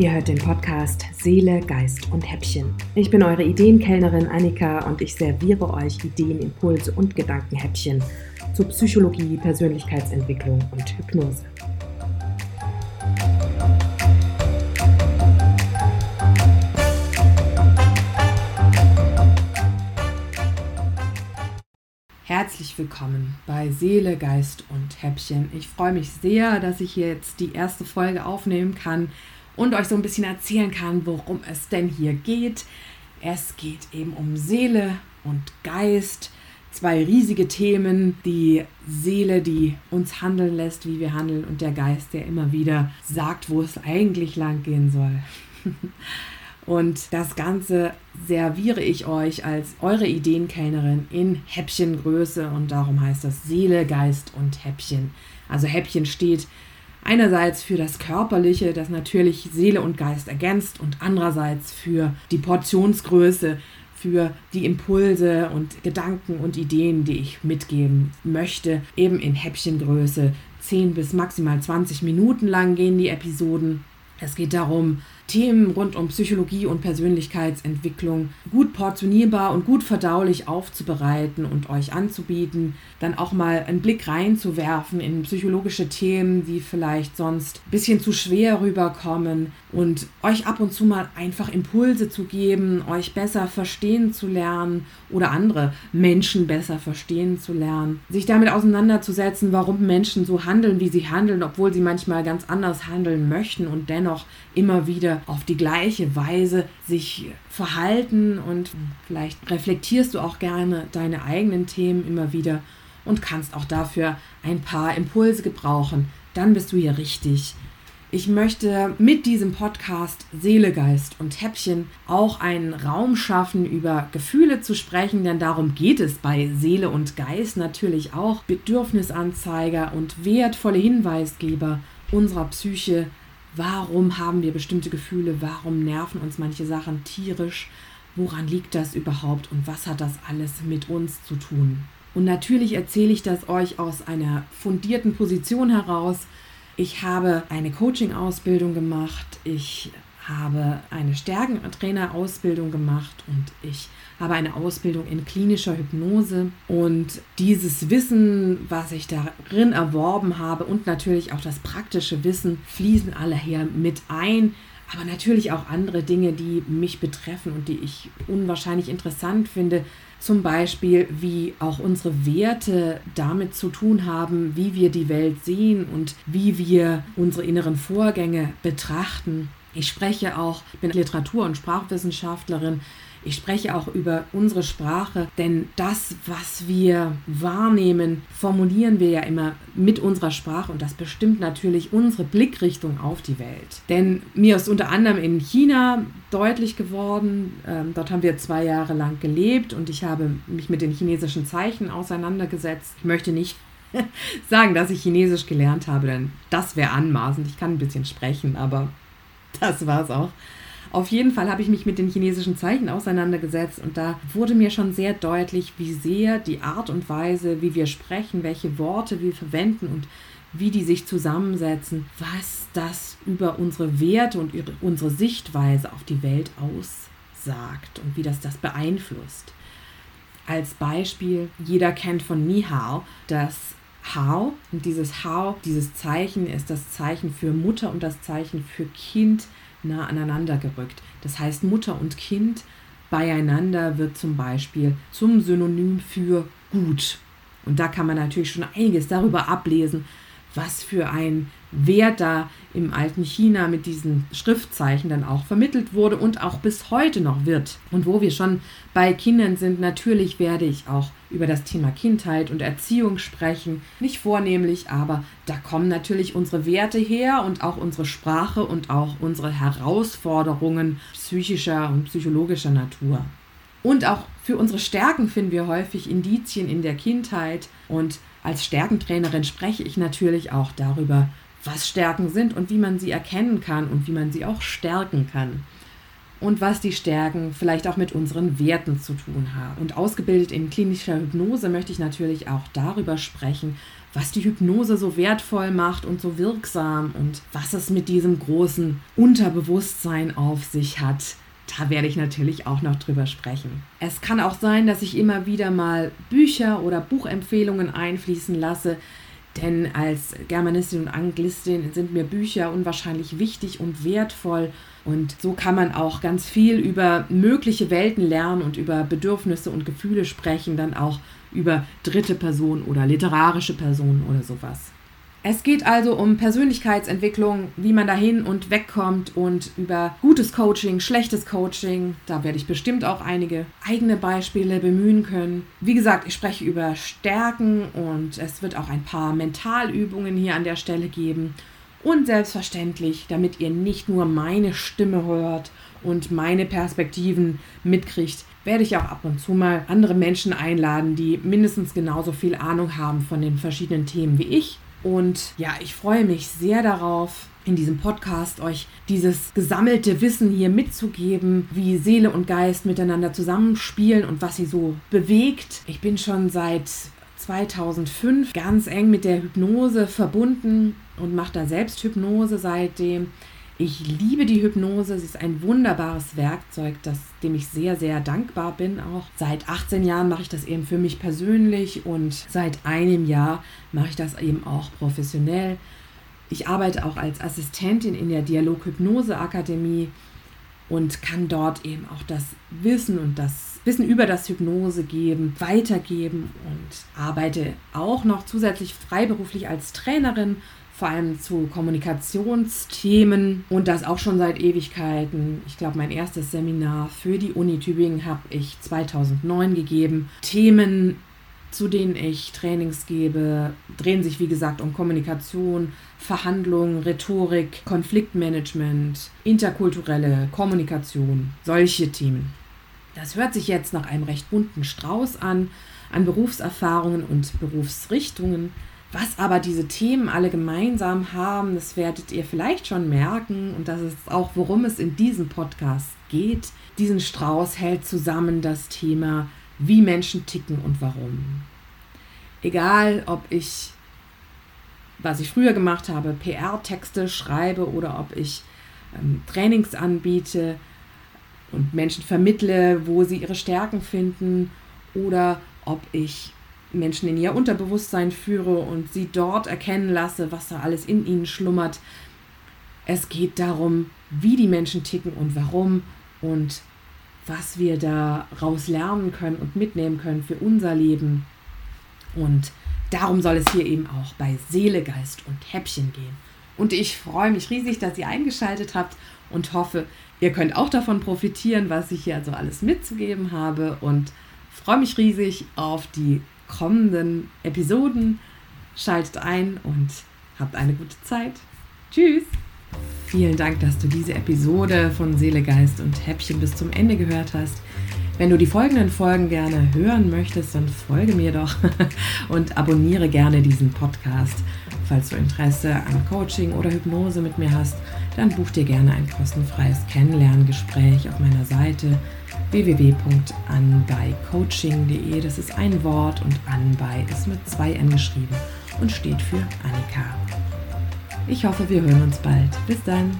[0.00, 2.74] Ihr hört den Podcast Seele, Geist und Häppchen.
[2.94, 8.02] Ich bin eure Ideenkellnerin Annika und ich serviere euch Ideen, Impulse und Gedankenhäppchen
[8.54, 11.44] zu Psychologie, Persönlichkeitsentwicklung und Hypnose.
[22.24, 25.50] Herzlich willkommen bei Seele, Geist und Häppchen.
[25.52, 29.10] Ich freue mich sehr, dass ich jetzt die erste Folge aufnehmen kann
[29.56, 32.64] und euch so ein bisschen erzählen kann, worum es denn hier geht.
[33.20, 36.30] Es geht eben um Seele und Geist.
[36.72, 42.12] Zwei riesige Themen, die Seele, die uns handeln lässt, wie wir handeln, und der Geist,
[42.12, 45.18] der immer wieder sagt, wo es eigentlich lang gehen soll.
[46.66, 47.94] Und das Ganze
[48.28, 54.64] serviere ich euch als eure Ideenkellnerin in Häppchengröße und darum heißt das Seele, Geist und
[54.64, 55.10] Häppchen.
[55.48, 56.46] Also Häppchen steht
[57.02, 63.58] Einerseits für das Körperliche, das natürlich Seele und Geist ergänzt und andererseits für die Portionsgröße,
[63.94, 70.32] für die Impulse und Gedanken und Ideen, die ich mitgeben möchte, eben in Häppchengröße.
[70.60, 73.84] 10 bis maximal 20 Minuten lang gehen die Episoden.
[74.20, 81.44] Es geht darum, Themen rund um Psychologie und Persönlichkeitsentwicklung gut portionierbar und gut verdaulich aufzubereiten
[81.44, 87.60] und euch anzubieten, dann auch mal einen Blick reinzuwerfen in psychologische Themen, die vielleicht sonst
[87.64, 92.82] ein bisschen zu schwer rüberkommen und euch ab und zu mal einfach Impulse zu geben,
[92.90, 99.52] euch besser verstehen zu lernen oder andere Menschen besser verstehen zu lernen, sich damit auseinanderzusetzen,
[99.52, 103.88] warum Menschen so handeln, wie sie handeln, obwohl sie manchmal ganz anders handeln möchten und
[103.88, 108.70] dennoch immer wieder auf die gleiche Weise sich verhalten und
[109.06, 112.62] vielleicht reflektierst du auch gerne deine eigenen Themen immer wieder
[113.04, 116.08] und kannst auch dafür ein paar Impulse gebrauchen.
[116.34, 117.54] Dann bist du hier richtig.
[118.12, 124.62] Ich möchte mit diesem Podcast Seele, Geist und Häppchen auch einen Raum schaffen, über Gefühle
[124.62, 128.42] zu sprechen, denn darum geht es bei Seele und Geist natürlich auch.
[128.42, 131.78] Bedürfnisanzeiger und wertvolle Hinweisgeber
[132.10, 133.06] unserer Psyche
[133.56, 135.40] Warum haben wir bestimmte Gefühle?
[135.40, 137.68] Warum nerven uns manche Sachen tierisch?
[138.16, 141.84] Woran liegt das überhaupt und was hat das alles mit uns zu tun?
[142.14, 146.26] Und natürlich erzähle ich das euch aus einer fundierten Position heraus.
[146.76, 149.26] Ich habe eine Coaching-Ausbildung gemacht.
[149.44, 149.92] Ich
[150.28, 153.88] habe eine Stärkentrainer-Ausbildung gemacht und ich
[154.20, 156.52] habe eine Ausbildung in klinischer Hypnose.
[156.68, 163.14] Und dieses Wissen, was ich darin erworben habe und natürlich auch das praktische Wissen, fließen
[163.14, 164.54] alle hier mit ein.
[164.92, 169.84] Aber natürlich auch andere Dinge, die mich betreffen und die ich unwahrscheinlich interessant finde.
[170.18, 175.86] Zum Beispiel, wie auch unsere Werte damit zu tun haben, wie wir die Welt sehen
[175.94, 179.48] und wie wir unsere inneren Vorgänge betrachten.
[179.74, 182.80] Ich spreche auch, bin Literatur- und Sprachwissenschaftlerin.
[183.22, 189.56] Ich spreche auch über unsere Sprache, denn das, was wir wahrnehmen, formulieren wir ja immer
[189.74, 193.82] mit unserer Sprache und das bestimmt natürlich unsere Blickrichtung auf die Welt.
[193.90, 198.94] Denn mir ist unter anderem in China deutlich geworden, ähm, dort haben wir zwei Jahre
[198.94, 202.94] lang gelebt und ich habe mich mit den chinesischen Zeichen auseinandergesetzt.
[202.98, 203.56] Ich möchte nicht
[204.48, 207.46] sagen, dass ich Chinesisch gelernt habe, denn das wäre anmaßend.
[207.48, 208.88] Ich kann ein bisschen sprechen, aber
[209.58, 210.30] das war es auch.
[210.92, 214.70] Auf jeden Fall habe ich mich mit den chinesischen Zeichen auseinandergesetzt und da wurde mir
[214.70, 219.32] schon sehr deutlich, wie sehr die Art und Weise, wie wir sprechen, welche Worte wir
[219.32, 220.08] verwenden und
[220.52, 226.50] wie die sich zusammensetzen, was das über unsere Werte und unsere Sichtweise auf die Welt
[226.58, 229.52] aussagt und wie das das beeinflusst.
[230.48, 233.04] Als Beispiel, jeder kennt von Ni Hao
[234.02, 238.86] Hao und dieses Hao, dieses Zeichen ist das Zeichen für Mutter und das Zeichen für
[238.86, 239.46] Kind
[239.82, 241.02] nah aneinander gerückt.
[241.22, 242.64] Das heißt, Mutter und Kind
[243.10, 247.18] beieinander wird zum Beispiel zum Synonym für gut.
[247.66, 250.04] Und da kann man natürlich schon einiges darüber ablesen,
[250.54, 256.16] was für ein Wert da im alten China mit diesen Schriftzeichen dann auch vermittelt wurde
[256.16, 257.78] und auch bis heute noch wird.
[257.90, 258.60] Und wo wir schon
[258.94, 263.82] bei Kindern sind, natürlich werde ich auch über das Thema Kindheit und Erziehung sprechen.
[264.00, 269.16] Nicht vornehmlich, aber da kommen natürlich unsere Werte her und auch unsere Sprache und auch
[269.20, 273.24] unsere Herausforderungen psychischer und psychologischer Natur.
[273.82, 277.68] Und auch für unsere Stärken finden wir häufig Indizien in der Kindheit.
[277.88, 281.28] Und als Stärkentrainerin spreche ich natürlich auch darüber,
[281.64, 285.28] was Stärken sind und wie man sie erkennen kann und wie man sie auch stärken
[285.30, 285.64] kann.
[286.40, 289.78] Und was die Stärken vielleicht auch mit unseren Werten zu tun haben.
[289.78, 293.76] Und ausgebildet in klinischer Hypnose möchte ich natürlich auch darüber sprechen,
[294.14, 299.00] was die Hypnose so wertvoll macht und so wirksam und was es mit diesem großen
[299.16, 301.36] Unterbewusstsein auf sich hat.
[301.78, 303.82] Da werde ich natürlich auch noch drüber sprechen.
[304.00, 308.96] Es kann auch sein, dass ich immer wieder mal Bücher oder Buchempfehlungen einfließen lasse,
[309.56, 314.70] denn als Germanistin und Anglistin sind mir Bücher unwahrscheinlich wichtig und wertvoll.
[315.04, 319.84] Und so kann man auch ganz viel über mögliche Welten lernen und über Bedürfnisse und
[319.84, 321.20] Gefühle sprechen, dann auch
[321.52, 324.92] über dritte Personen oder literarische Personen oder sowas.
[325.42, 331.46] Es geht also um Persönlichkeitsentwicklung, wie man dahin und wegkommt und über gutes Coaching, schlechtes
[331.46, 332.16] Coaching.
[332.26, 335.64] Da werde ich bestimmt auch einige eigene Beispiele bemühen können.
[335.80, 340.64] Wie gesagt, ich spreche über Stärken und es wird auch ein paar Mentalübungen hier an
[340.64, 341.54] der Stelle geben.
[342.02, 345.70] Und selbstverständlich, damit ihr nicht nur meine Stimme hört
[346.02, 351.40] und meine Perspektiven mitkriegt, werde ich auch ab und zu mal andere Menschen einladen, die
[351.42, 356.24] mindestens genauso viel Ahnung haben von den verschiedenen Themen wie ich und ja, ich freue
[356.24, 362.46] mich sehr darauf, in diesem Podcast euch dieses gesammelte Wissen hier mitzugeben, wie Seele und
[362.46, 365.82] Geist miteinander zusammenspielen und was sie so bewegt.
[365.86, 366.90] Ich bin schon seit
[367.36, 373.28] 2005 ganz eng mit der Hypnose verbunden und mache da selbst Hypnose seitdem.
[373.82, 375.18] Ich liebe die Hypnose.
[375.18, 379.00] Sie ist ein wunderbares Werkzeug, das, dem ich sehr, sehr dankbar bin.
[379.00, 383.64] Auch seit 18 Jahren mache ich das eben für mich persönlich und seit einem Jahr
[383.92, 385.78] mache ich das eben auch professionell.
[386.50, 390.08] Ich arbeite auch als Assistentin in der Dialog-Hypnose-Akademie
[390.90, 396.50] und kann dort eben auch das Wissen und das Wissen über das Hypnose geben, weitergeben
[396.66, 400.56] und arbeite auch noch zusätzlich freiberuflich als Trainerin
[401.00, 405.62] vor allem zu Kommunikationsthemen und das auch schon seit Ewigkeiten.
[405.66, 410.28] Ich glaube, mein erstes Seminar für die Uni Tübingen habe ich 2009 gegeben.
[410.42, 411.16] Themen,
[411.70, 420.48] zu denen ich Trainings gebe, drehen sich wie gesagt um Kommunikation, Verhandlung, Rhetorik, Konfliktmanagement, interkulturelle
[420.52, 422.52] Kommunikation, solche Themen.
[423.14, 425.70] Das hört sich jetzt nach einem recht bunten Strauß an,
[426.12, 428.74] an Berufserfahrungen und Berufsrichtungen.
[429.12, 434.00] Was aber diese Themen alle gemeinsam haben, das werdet ihr vielleicht schon merken und das
[434.00, 436.68] ist auch, worum es in diesem Podcast geht.
[436.96, 439.48] Diesen Strauß hält zusammen das Thema,
[439.78, 441.62] wie Menschen ticken und warum.
[442.62, 443.90] Egal, ob ich,
[445.18, 448.62] was ich früher gemacht habe, PR-Texte schreibe oder ob ich
[449.18, 450.76] ähm, Trainings anbiete
[451.72, 454.70] und Menschen vermittle, wo sie ihre Stärken finden
[455.14, 456.52] oder ob ich
[456.92, 461.46] Menschen in ihr Unterbewusstsein führe und sie dort erkennen lasse, was da alles in ihnen
[461.46, 462.00] schlummert.
[463.06, 466.02] Es geht darum, wie die Menschen ticken und warum
[466.40, 466.82] und
[467.46, 471.46] was wir daraus lernen können und mitnehmen können für unser Leben.
[472.34, 472.70] Und
[473.10, 476.36] darum soll es hier eben auch bei Seele, Geist und Häppchen gehen.
[476.76, 479.16] Und ich freue mich riesig, dass ihr eingeschaltet habt
[479.50, 480.06] und hoffe,
[480.40, 484.32] ihr könnt auch davon profitieren, was ich hier also alles mitzugeben habe und
[484.72, 486.40] freue mich riesig auf die
[486.70, 488.38] kommenden Episoden.
[488.96, 490.08] Schaltet ein und
[490.58, 491.52] habt eine gute Zeit.
[492.10, 492.44] Tschüss!
[493.26, 497.54] Vielen Dank, dass du diese Episode von Seele, Geist und Häppchen bis zum Ende gehört
[497.54, 497.80] hast.
[498.38, 501.76] Wenn du die folgenden Folgen gerne hören möchtest, dann folge mir doch
[502.48, 504.64] und abonniere gerne diesen Podcast.
[505.06, 507.96] Falls du Interesse an Coaching oder Hypnose mit mir hast,
[508.36, 512.18] dann buch dir gerne ein kostenfreies Kennenlerngespräch auf meiner Seite
[512.70, 515.40] www.anbeicoaching.de.
[515.40, 518.54] Das ist ein Wort und Anbei ist mit zwei N geschrieben
[519.00, 520.22] und steht für Annika.
[521.46, 522.70] Ich hoffe, wir hören uns bald.
[522.86, 523.30] Bis dann.